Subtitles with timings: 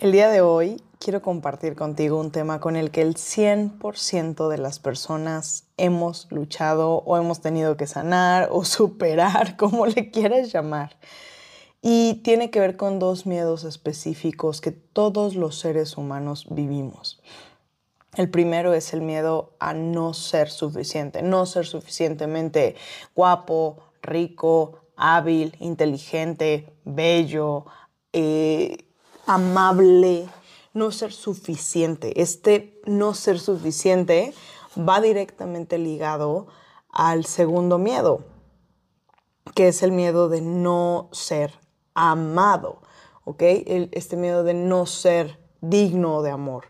[0.00, 4.56] El día de hoy quiero compartir contigo un tema con el que el 100% de
[4.56, 10.96] las personas hemos luchado o hemos tenido que sanar o superar, como le quieras llamar.
[11.82, 17.20] Y tiene que ver con dos miedos específicos que todos los seres humanos vivimos.
[18.14, 22.74] El primero es el miedo a no ser suficiente, no ser suficientemente
[23.14, 27.66] guapo, rico, hábil, inteligente, bello,
[28.14, 28.86] eh,
[29.26, 30.28] amable,
[30.72, 32.20] no ser suficiente.
[32.20, 34.34] Este no ser suficiente
[34.76, 36.46] va directamente ligado
[36.90, 38.24] al segundo miedo,
[39.54, 41.52] que es el miedo de no ser
[41.94, 42.80] amado,
[43.24, 43.42] ¿ok?
[43.92, 46.69] este miedo de no ser digno de amor.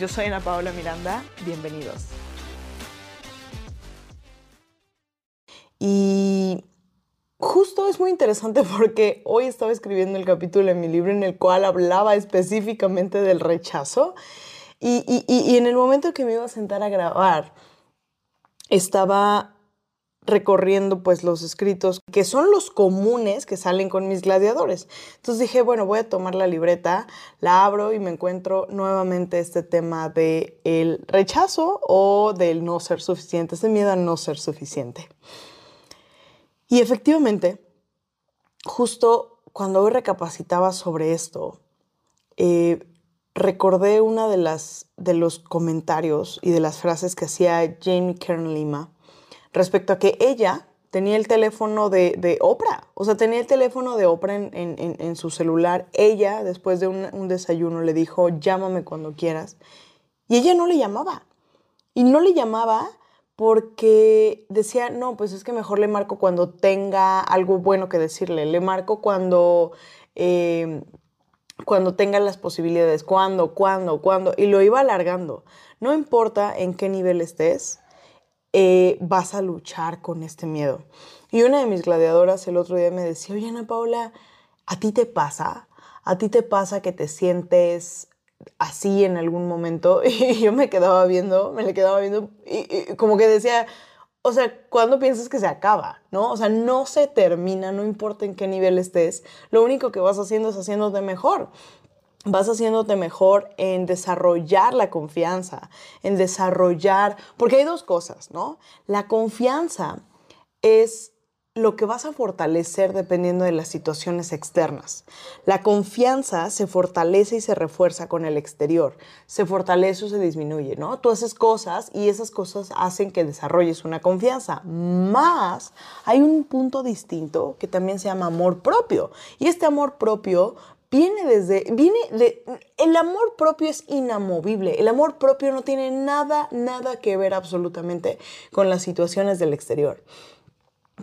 [0.00, 2.06] Yo soy Ana Paola Miranda, bienvenidos.
[5.78, 6.64] Y
[7.36, 11.36] justo es muy interesante porque hoy estaba escribiendo el capítulo en mi libro en el
[11.36, 14.14] cual hablaba específicamente del rechazo
[14.80, 17.52] y, y en el momento que me iba a sentar a grabar,
[18.70, 19.59] estaba
[20.30, 24.88] recorriendo pues los escritos que son los comunes que salen con mis gladiadores.
[25.16, 27.06] Entonces dije, bueno, voy a tomar la libreta,
[27.40, 33.00] la abro y me encuentro nuevamente este tema de el rechazo o del no ser
[33.00, 35.08] suficiente, ese miedo a no ser suficiente.
[36.68, 37.60] Y efectivamente,
[38.64, 41.60] justo cuando hoy recapacitaba sobre esto,
[42.36, 42.86] eh,
[43.34, 48.54] recordé una de las de los comentarios y de las frases que hacía Jamie Kern
[48.54, 48.92] Lima
[49.52, 54.06] respecto a que ella tenía el teléfono de, Oprah, o sea, tenía el teléfono de
[54.06, 55.86] Oprah en, su celular.
[55.92, 59.56] Ella, después de un, desayuno, le dijo, llámame cuando quieras.
[60.28, 61.24] Y ella no le llamaba.
[61.94, 62.88] Y no le llamaba
[63.36, 68.44] porque decía, no, pues es que mejor le marco cuando tenga algo bueno que decirle,
[68.44, 69.72] le marco cuando,
[70.14, 70.82] eh,
[71.64, 75.44] cuando tenga las posibilidades, cuando, cuando, cuando, y lo iba alargando.
[75.80, 77.79] No importa en qué nivel estés,
[78.52, 80.82] eh, vas a luchar con este miedo.
[81.30, 84.12] Y una de mis gladiadoras el otro día me decía, oye Ana Paula,
[84.66, 85.68] ¿a ti te pasa?
[86.04, 88.08] ¿A ti te pasa que te sientes
[88.58, 90.02] así en algún momento?
[90.04, 93.66] Y yo me quedaba viendo, me le quedaba viendo y, como que decía,
[94.22, 96.02] o sea, ¿cuándo piensas que se acaba?
[96.10, 96.30] ¿No?
[96.32, 100.18] O sea, no se termina, no importa en qué nivel estés, lo único que vas
[100.18, 101.50] haciendo es haciéndote mejor
[102.24, 105.70] vas haciéndote mejor en desarrollar la confianza,
[106.02, 108.58] en desarrollar, porque hay dos cosas, ¿no?
[108.86, 110.00] La confianza
[110.62, 111.12] es
[111.56, 115.04] lo que vas a fortalecer dependiendo de las situaciones externas.
[115.46, 118.96] La confianza se fortalece y se refuerza con el exterior.
[119.26, 121.00] Se fortalece o se disminuye, ¿no?
[121.00, 124.60] Tú haces cosas y esas cosas hacen que desarrolles una confianza.
[124.64, 125.72] Más
[126.04, 129.10] hay un punto distinto que también se llama amor propio.
[129.38, 130.54] Y este amor propio
[130.90, 132.44] viene desde, viene de,
[132.76, 138.18] el amor propio es inamovible, el amor propio no tiene nada, nada que ver absolutamente
[138.52, 140.02] con las situaciones del exterior.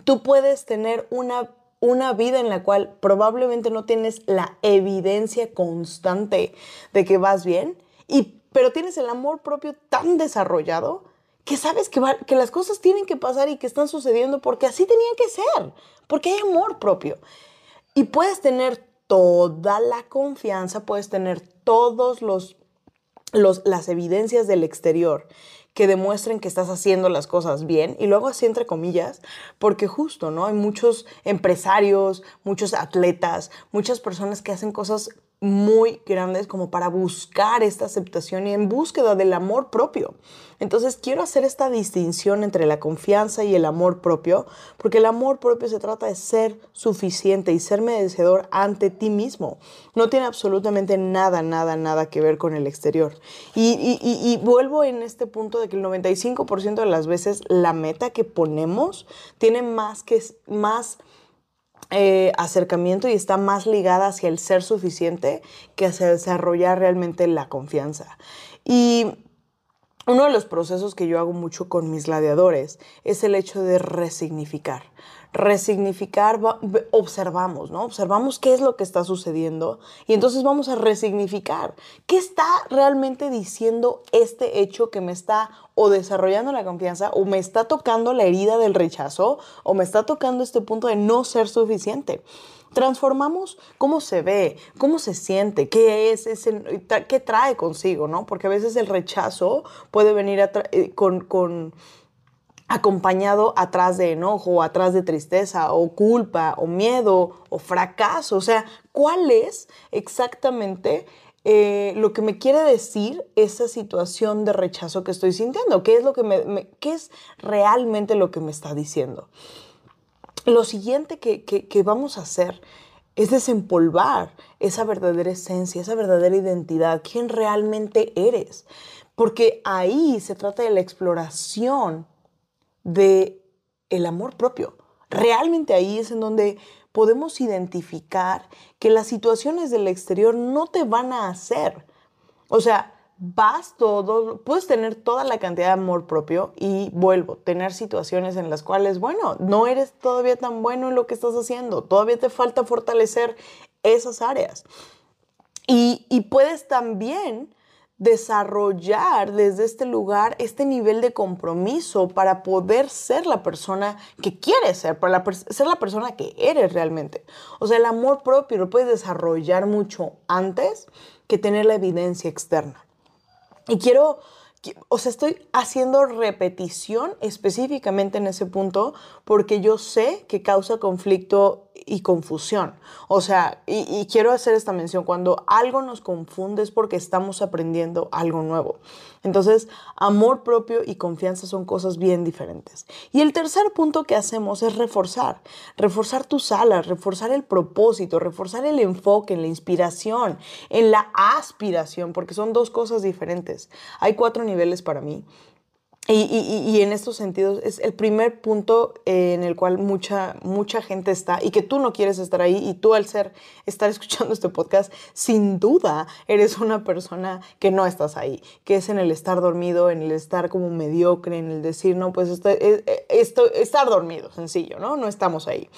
[0.04, 1.50] Tú puedes tener una,
[1.80, 6.54] una vida en la cual probablemente no tienes la evidencia constante
[6.92, 7.76] de que vas bien,
[8.06, 11.04] y, pero tienes el amor propio tan desarrollado
[11.44, 14.84] que sabes que, que las cosas tienen que pasar y que están sucediendo porque así
[14.84, 15.72] tenían que ser,
[16.06, 17.16] porque hay amor propio.
[17.94, 22.56] Y puedes tener toda la confianza, puedes tener todos los,
[23.32, 25.26] las evidencias del exterior
[25.74, 29.22] que demuestren que estás haciendo las cosas bien y luego así entre comillas,
[29.58, 30.46] porque justo, ¿no?
[30.46, 35.10] Hay muchos empresarios, muchos atletas, muchas personas que hacen cosas
[35.40, 40.14] muy grandes como para buscar esta aceptación y en búsqueda del amor propio.
[40.58, 44.46] Entonces quiero hacer esta distinción entre la confianza y el amor propio,
[44.76, 49.58] porque el amor propio se trata de ser suficiente y ser merecedor ante ti mismo.
[49.94, 53.14] No tiene absolutamente nada, nada, nada que ver con el exterior.
[53.54, 58.24] Y, vuelvo en este punto de que el 95% de las veces la meta que
[58.24, 59.06] ponemos
[59.38, 60.98] tiene más que más
[61.90, 65.42] eh, acercamiento y está más ligada hacia el ser suficiente
[65.76, 68.18] que hacia desarrollar realmente la confianza.
[68.64, 69.06] Y
[70.08, 73.78] uno de los procesos que yo hago mucho con mis gladiadores es el hecho de
[73.78, 74.82] resignificar.
[75.34, 76.40] resignificar,
[76.90, 77.84] observamos, ¿no?
[77.84, 81.74] Observamos qué es lo que está sucediendo y entonces vamos a resignificar.
[82.06, 87.36] ¿Qué está realmente diciendo este hecho que me está o desarrollando la confianza o me
[87.36, 91.46] está tocando la herida del rechazo o me está tocando este punto de no ser
[91.46, 92.22] suficiente?
[92.78, 96.62] Transformamos cómo se ve, cómo se siente, qué es, ese,
[97.08, 98.24] qué trae consigo, ¿no?
[98.24, 100.38] Porque a veces el rechazo puede venir
[100.70, 101.74] eh, con,
[102.68, 108.36] acompañado atrás de enojo, atrás de tristeza, o culpa, o miedo, o fracaso.
[108.36, 111.04] O sea, ¿cuál es exactamente
[111.42, 115.82] eh, lo que me quiere decir esa situación de rechazo que estoy sintiendo?
[115.82, 119.28] ¿Qué es, lo que me, ¿Qué es realmente lo que me está diciendo?
[120.48, 122.62] Lo siguiente que, vamos a hacer
[123.16, 128.64] es desempolvar esa verdadera esencia, esa verdadera identidad, quién realmente eres.
[129.14, 132.06] Porque ahí se trata de la exploración
[132.82, 133.44] de
[133.90, 134.78] el amor propio.
[135.10, 136.56] Realmente ahí es en donde
[136.92, 138.48] podemos identificar
[138.78, 141.84] que las situaciones del exterior no te van a hacer.
[142.48, 147.72] O sea, vas todo, puedes tener toda la cantidad de amor propio y vuelvo, tener
[147.72, 151.82] situaciones en las cuales, bueno, no eres todavía tan bueno en lo que estás haciendo,
[151.82, 153.36] todavía te falta fortalecer
[153.82, 154.64] esas áreas.
[155.66, 157.54] Y, y puedes también
[157.98, 164.78] desarrollar desde este lugar este nivel de compromiso para poder ser la persona que quieres
[164.78, 167.24] ser, para ser la persona que eres realmente.
[167.58, 170.86] O sea, el amor propio lo puedes desarrollar mucho antes
[171.26, 172.87] que tener la evidencia externa.
[173.68, 174.18] Y quiero,
[174.88, 178.94] o sea, estoy haciendo repetición específicamente en ese punto
[179.24, 182.74] porque yo sé que causa conflicto y confusión.
[183.08, 188.08] O sea, y, quiero hacer esta mención, cuando algo nos confunde es porque estamos aprendiendo
[188.12, 188.76] algo nuevo.
[189.22, 192.86] Entonces, amor propio y confianza son cosas bien diferentes.
[193.12, 195.40] Y el tercer punto que hacemos es reforzar,
[195.76, 200.38] reforzar tus alas, reforzar el propósito, reforzar el enfoque en la inspiración,
[200.70, 203.70] en la aspiración, porque son dos cosas diferentes.
[204.00, 205.24] Hay cuatro niveles para mí.
[206.10, 211.10] Y, en estos sentidos es el primer punto eh, en el cual mucha, mucha gente
[211.10, 213.34] está y que tú no quieres estar ahí y tú al ser,
[213.66, 218.88] estar escuchando este podcast, sin duda eres una persona que no estás ahí, que es
[218.88, 222.48] en el estar dormido, en el estar como mediocre, en el decir, no, pues esto,
[222.48, 224.96] eh, eh, esto, estar dormido, sencillo, ¿no?
[224.96, 225.68] No estamos ahí.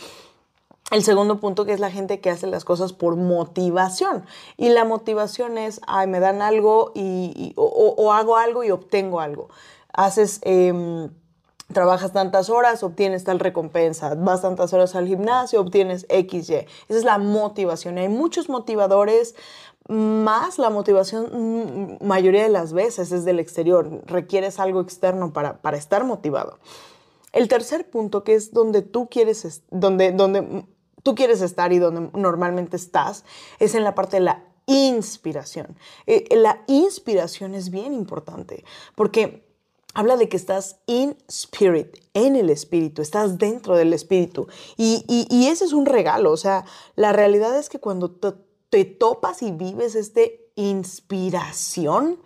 [0.93, 4.25] El segundo punto que es la gente que hace las cosas por motivación.
[4.57, 9.49] Y la motivación es, ay, me dan algo y, o hago algo y obtengo algo
[9.93, 10.41] haces...
[10.43, 11.11] Em,
[11.73, 16.55] trabajas tantas horas, obtienes tal recompensa, vas tantas horas al gimnasio, obtienes XY.
[16.55, 17.99] Esa es la motivación.
[17.99, 19.35] Hay muchos motivadores,
[19.89, 24.03] más la motivación mm, mayoría de las veces es del exterior.
[24.07, 26.59] Requieres algo externo para, para estar motivado.
[27.33, 30.65] El tercer punto, que es donde tú quieres, donde, donde
[31.03, 33.25] tú quieres estar y donde normalmente estás,
[33.59, 35.77] es en la parte de la inspiración.
[36.07, 38.65] Eh, la inspiración es bien importante
[38.95, 39.50] porque
[39.95, 44.49] habla de que estás in spirit, en el espíritu, estás dentro del espíritu.
[44.77, 46.65] Y, y, ese es un regalo, o sea,
[46.97, 52.21] la realidad es que cuando te, topas y vives este inspiración,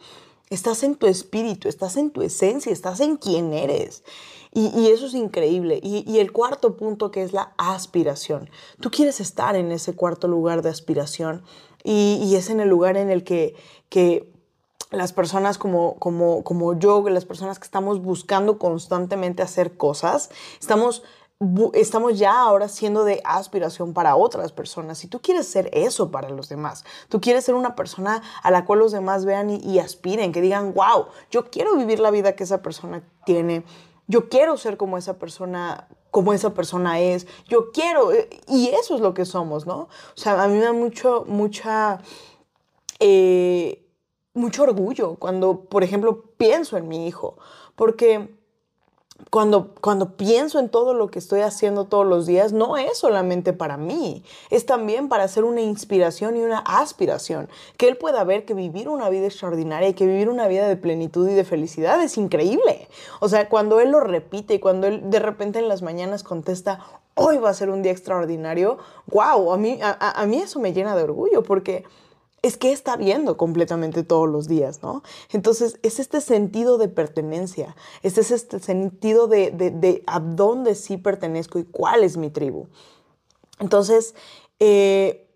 [0.51, 4.05] estás en tu espíritu, estás en tu esencia, estás en quien eres.
[4.53, 5.81] Y, eso es increíble.
[5.83, 8.51] Y, el cuarto punto que es la aspiración.
[8.81, 11.43] Tú quieres estar en ese cuarto lugar de aspiración
[11.83, 13.57] y, es en el lugar en el que,
[13.89, 14.34] que
[14.91, 21.03] las personas como, como, como yo, las personas que estamos buscando constantemente hacer cosas, estamos,
[21.73, 24.99] estamos ya ahora siendo de aspiración para otras personas.
[24.99, 28.65] Si tú quieres ser eso para los demás, tú quieres ser una persona a la
[28.65, 32.45] cual los demás vean y, aspiren, que digan, wow, yo quiero vivir la vida que
[32.45, 33.65] esa persona tiene,
[34.07, 38.95] yo quiero ser como esa persona como esa persona es, yo quiero, eh, y eso
[38.95, 39.89] es lo que somos, ¿no?
[39.89, 41.99] O sea, a mí me da mucho, mucha...
[43.01, 43.84] Eh,
[44.35, 47.39] mucho orgullo cuando, por ejemplo, pienso en mi hijo,
[47.77, 48.29] porque
[49.31, 53.53] cuando, cuando pienso en todo lo que estoy haciendo todos los días, no es solamente
[53.53, 58.45] para mí, es también para ser una inspiración y una aspiración, que él pueda ver
[58.45, 62.03] que vivir una vida extraordinaria y que vivir una vida de plenitud y de felicidad
[62.03, 62.89] es increíble.
[63.21, 66.81] O sea, cuando él lo repite y cuando él de repente en las mañanas contesta,
[67.15, 70.97] hoy va a ser un día extraordinario, wow, a mí, a mí eso me llena
[70.97, 71.85] de orgullo porque
[72.45, 75.03] es que está viendo completamente todos los días, ¿no?
[75.33, 81.65] Entonces, es este sentido de pertenencia, es este sentido de, a dónde sí pertenezco y
[81.65, 82.67] cuál es mi tribu.
[83.61, 84.15] Entonces,
[84.59, 85.27] eh,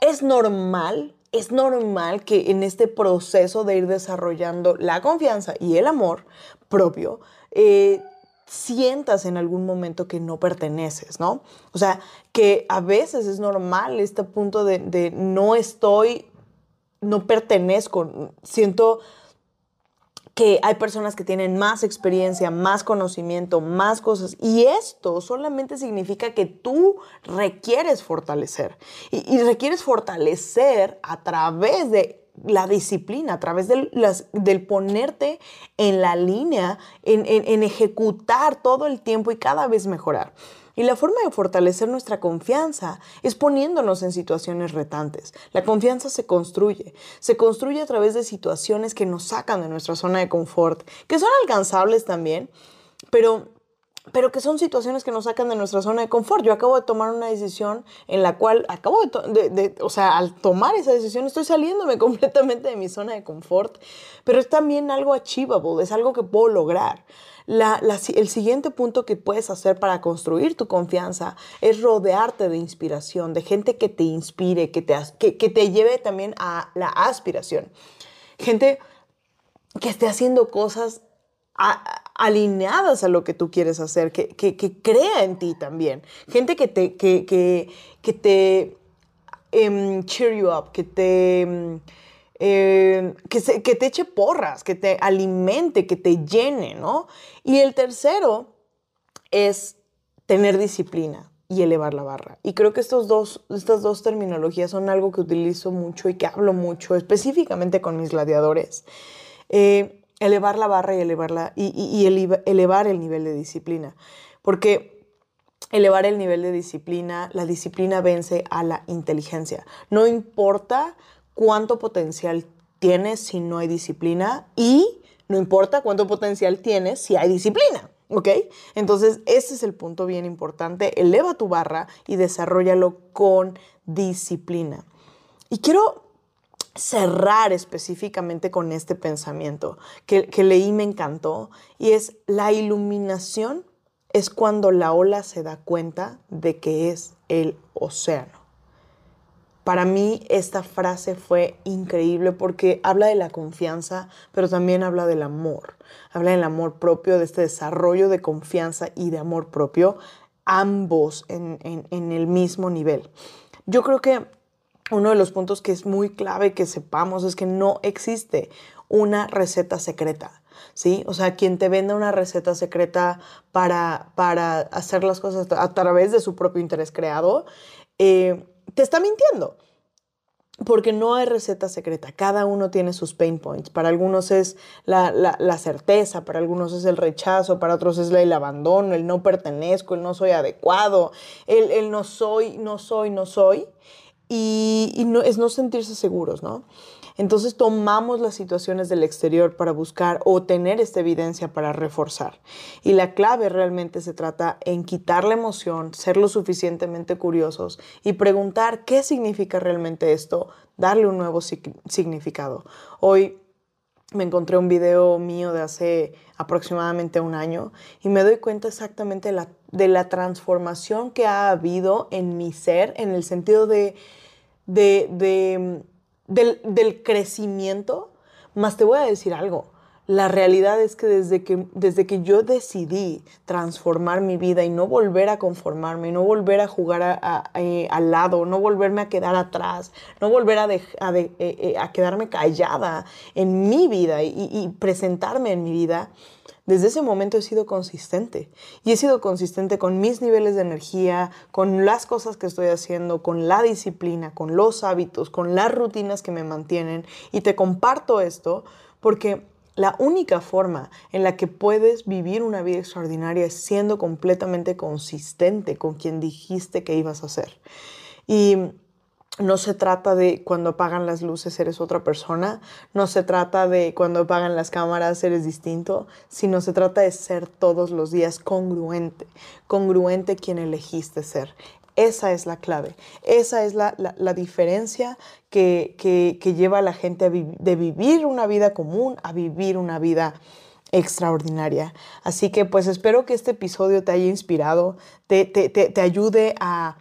[0.00, 5.86] es normal, es normal que en este proceso de ir desarrollando la confianza y el
[5.86, 6.26] amor
[6.68, 7.20] propio,
[7.52, 8.02] eh,
[8.50, 11.42] sientas en algún momento que no perteneces, ¿no?
[11.70, 12.00] O sea,
[12.32, 16.26] que a veces es normal este punto de, no estoy,
[17.00, 18.98] no pertenezco, siento
[20.34, 24.36] que hay personas que tienen más experiencia, más conocimiento, más cosas.
[24.40, 28.76] Y esto solamente significa que tú requieres fortalecer.
[29.12, 33.90] Y, requieres fortalecer a través de la disciplina, a través del,
[34.32, 35.38] del ponerte
[35.76, 40.32] en la línea, en, en ejecutar todo el tiempo y cada vez mejorar.
[40.76, 45.34] Y la forma de fortalecer nuestra confianza es poniéndonos en situaciones retantes.
[45.52, 46.94] La confianza se construye.
[47.18, 51.18] Se construye a través de situaciones que nos sacan de nuestra zona de confort, que
[51.18, 52.48] son alcanzables también,
[53.10, 53.48] pero
[54.12, 56.44] pero que son situaciones que nos sacan de nuestra zona de confort.
[56.44, 60.74] Yo acabo de tomar una decisión en la cual, acabo de, o sea, al tomar
[60.74, 63.78] esa decisión estoy saliéndome completamente de mi zona de confort,
[64.24, 67.04] pero es también algo achievable, es algo que puedo lograr
[67.50, 73.42] el siguiente punto que puedes hacer para construir tu confianza es rodearte de inspiración, de
[73.42, 77.68] gente que te inspire, que te, que, te lleve también a la aspiración.
[78.38, 78.78] Gente
[79.80, 81.02] que esté haciendo cosas
[82.14, 84.34] alineadas a lo que tú quieres hacer, que,
[84.82, 86.02] crea en ti también.
[86.28, 87.24] Gente que te, que,
[88.02, 88.76] que, te
[89.52, 91.40] em, cheer you up, que te...
[91.42, 91.80] Em,
[92.42, 97.06] eh, que, que te eche porras, que te alimente, que te llene, ¿no?
[97.44, 98.46] Y el tercero
[99.30, 99.76] es
[100.24, 102.38] tener disciplina y elevar la barra.
[102.42, 106.26] Y creo que estos dos, estas dos terminologías son algo que utilizo mucho y que
[106.26, 108.84] hablo mucho, específicamente con mis gladiadores.
[109.48, 112.06] Eh, elevar la barra y, elevarla, y,
[112.46, 113.96] elevar el nivel de disciplina.
[114.42, 115.04] Porque
[115.72, 119.66] elevar el nivel de disciplina, la disciplina vence a la inteligencia.
[119.88, 120.96] No importa
[121.34, 122.46] cuánto potencial
[122.78, 127.90] tienes si no hay disciplina y no importa cuánto potencial tienes si hay disciplina.
[128.08, 128.28] ¿Ok?
[128.74, 131.00] Entonces, ese es el punto bien importante.
[131.00, 134.84] Eleva tu barra y desarrollalo con disciplina.
[135.48, 136.09] Y quiero
[136.74, 143.64] cerrar específicamente con este pensamiento que, que leí me encantó, y es la iluminación
[144.12, 148.40] es cuando la ola se da cuenta de que es el océano.
[149.64, 155.22] Para mí esta frase fue increíble porque habla de la confianza, pero también habla del
[155.22, 155.74] amor.
[156.12, 159.98] Habla del amor propio, de este desarrollo de confianza y de amor propio,
[160.44, 161.58] ambos en,
[161.90, 163.08] el mismo nivel.
[163.66, 164.26] Yo creo que
[164.90, 168.50] uno de los puntos que es muy clave que sepamos es que no existe
[168.88, 170.42] una receta secreta.
[170.74, 171.04] ¿Sí?
[171.06, 173.18] O sea, quien te venda una receta secreta
[173.50, 177.46] para, para hacer las cosas a través de su propio interés creado,
[177.98, 178.44] eh,
[178.74, 179.56] te está mintiendo.
[180.64, 183.70] Porque no hay receta secreta, cada uno tiene sus pain points.
[183.70, 188.94] Para algunos es la, certeza, para algunos es el rechazo, para otros es el abandono,
[188.94, 191.12] el no pertenezco, el no soy adecuado,
[191.46, 193.66] el, no soy, no soy, no soy.
[194.32, 196.62] Y, no, es no sentirse seguros, ¿no?
[197.16, 202.40] Entonces tomamos las situaciones del exterior para buscar o tener esta evidencia para reforzar.
[202.84, 208.12] Y la clave realmente se trata en quitar la emoción, ser lo suficientemente curiosos y
[208.12, 212.64] preguntar qué significa realmente esto, darle un nuevo significado.
[213.00, 213.36] Hoy
[214.12, 219.28] me encontré un video mío de hace aproximadamente un año y me doy cuenta exactamente
[219.28, 223.94] de la, de la transformación que ha habido en mi ser en el sentido de,
[224.74, 225.82] de
[226.30, 228.12] del, crecimiento,
[228.54, 229.66] más te voy a decir algo.
[230.06, 234.88] La realidad es que desde, que desde que yo decidí transformar mi vida y no
[234.88, 237.20] volver a conformarme, no volver a jugar
[237.54, 240.80] eh, al lado, no volverme a quedar atrás, no volver a, eh,
[241.38, 243.04] eh, a quedarme callada
[243.36, 246.10] en mi vida y presentarme en mi vida,
[246.70, 248.48] desde ese momento he sido consistente
[248.84, 253.24] y he sido consistente con mis niveles de energía, con las cosas que estoy haciendo,
[253.24, 257.04] con la disciplina, con los hábitos, con las rutinas que me mantienen.
[257.32, 258.62] Y te comparto esto
[259.00, 259.42] porque
[259.74, 265.76] la única forma en la que puedes vivir una vida extraordinaria es siendo completamente consistente
[265.76, 267.58] con quien dijiste que ibas a ser.
[269.38, 272.60] No se trata de cuando apagan las luces eres otra persona,
[272.92, 277.46] no se trata de cuando apagan las cámaras eres distinto, sino se trata de ser
[277.46, 279.26] todos los días congruente,
[279.66, 281.54] congruente quien elegiste ser.
[281.96, 283.92] Esa es la clave, esa es la,
[284.34, 285.18] diferencia
[285.50, 285.94] que,
[286.56, 290.34] lleva a la gente de vivir una vida común a vivir una vida
[290.92, 291.94] extraordinaria.
[292.22, 294.96] Así que pues espero que este episodio te haya inspirado,
[295.26, 296.96] te ayude a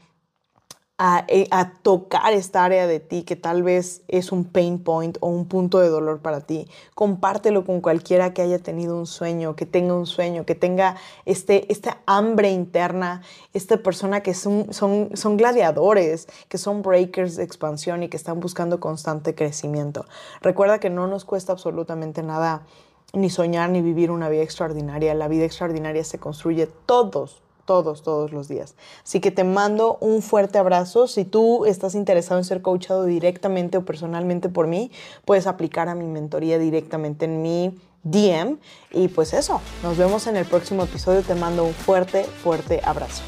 [1.29, 5.27] eh, a, tocar esta área de ti que tal vez es un pain point o
[5.27, 6.67] un punto de dolor para ti.
[6.93, 11.71] Compártelo con cualquiera que haya tenido un sueño, que tenga un sueño, que tenga este,
[11.71, 13.21] esta hambre interna,
[13.53, 18.41] esta persona que son, son, son gladiadores, que son breakers de expansión y que están
[18.41, 20.05] buscando constante crecimiento.
[20.41, 22.63] Recuerda que no nos cuesta absolutamente nada
[23.13, 25.13] ni soñar ni vivir una vida extraordinaria.
[25.13, 28.73] La vida extraordinaria se construye todos, todos, todos los días.
[29.03, 31.07] Así que te mando un fuerte abrazo.
[31.07, 34.89] Si tú estás interesado en ser coachado directamente o personalmente por mí,
[35.23, 38.57] puedes aplicar a mi mentoría directamente en mi DM.
[38.89, 41.21] Y pues eso, nos vemos en el próximo episodio.
[41.21, 43.21] Te mando un fuerte, fuerte abrazo.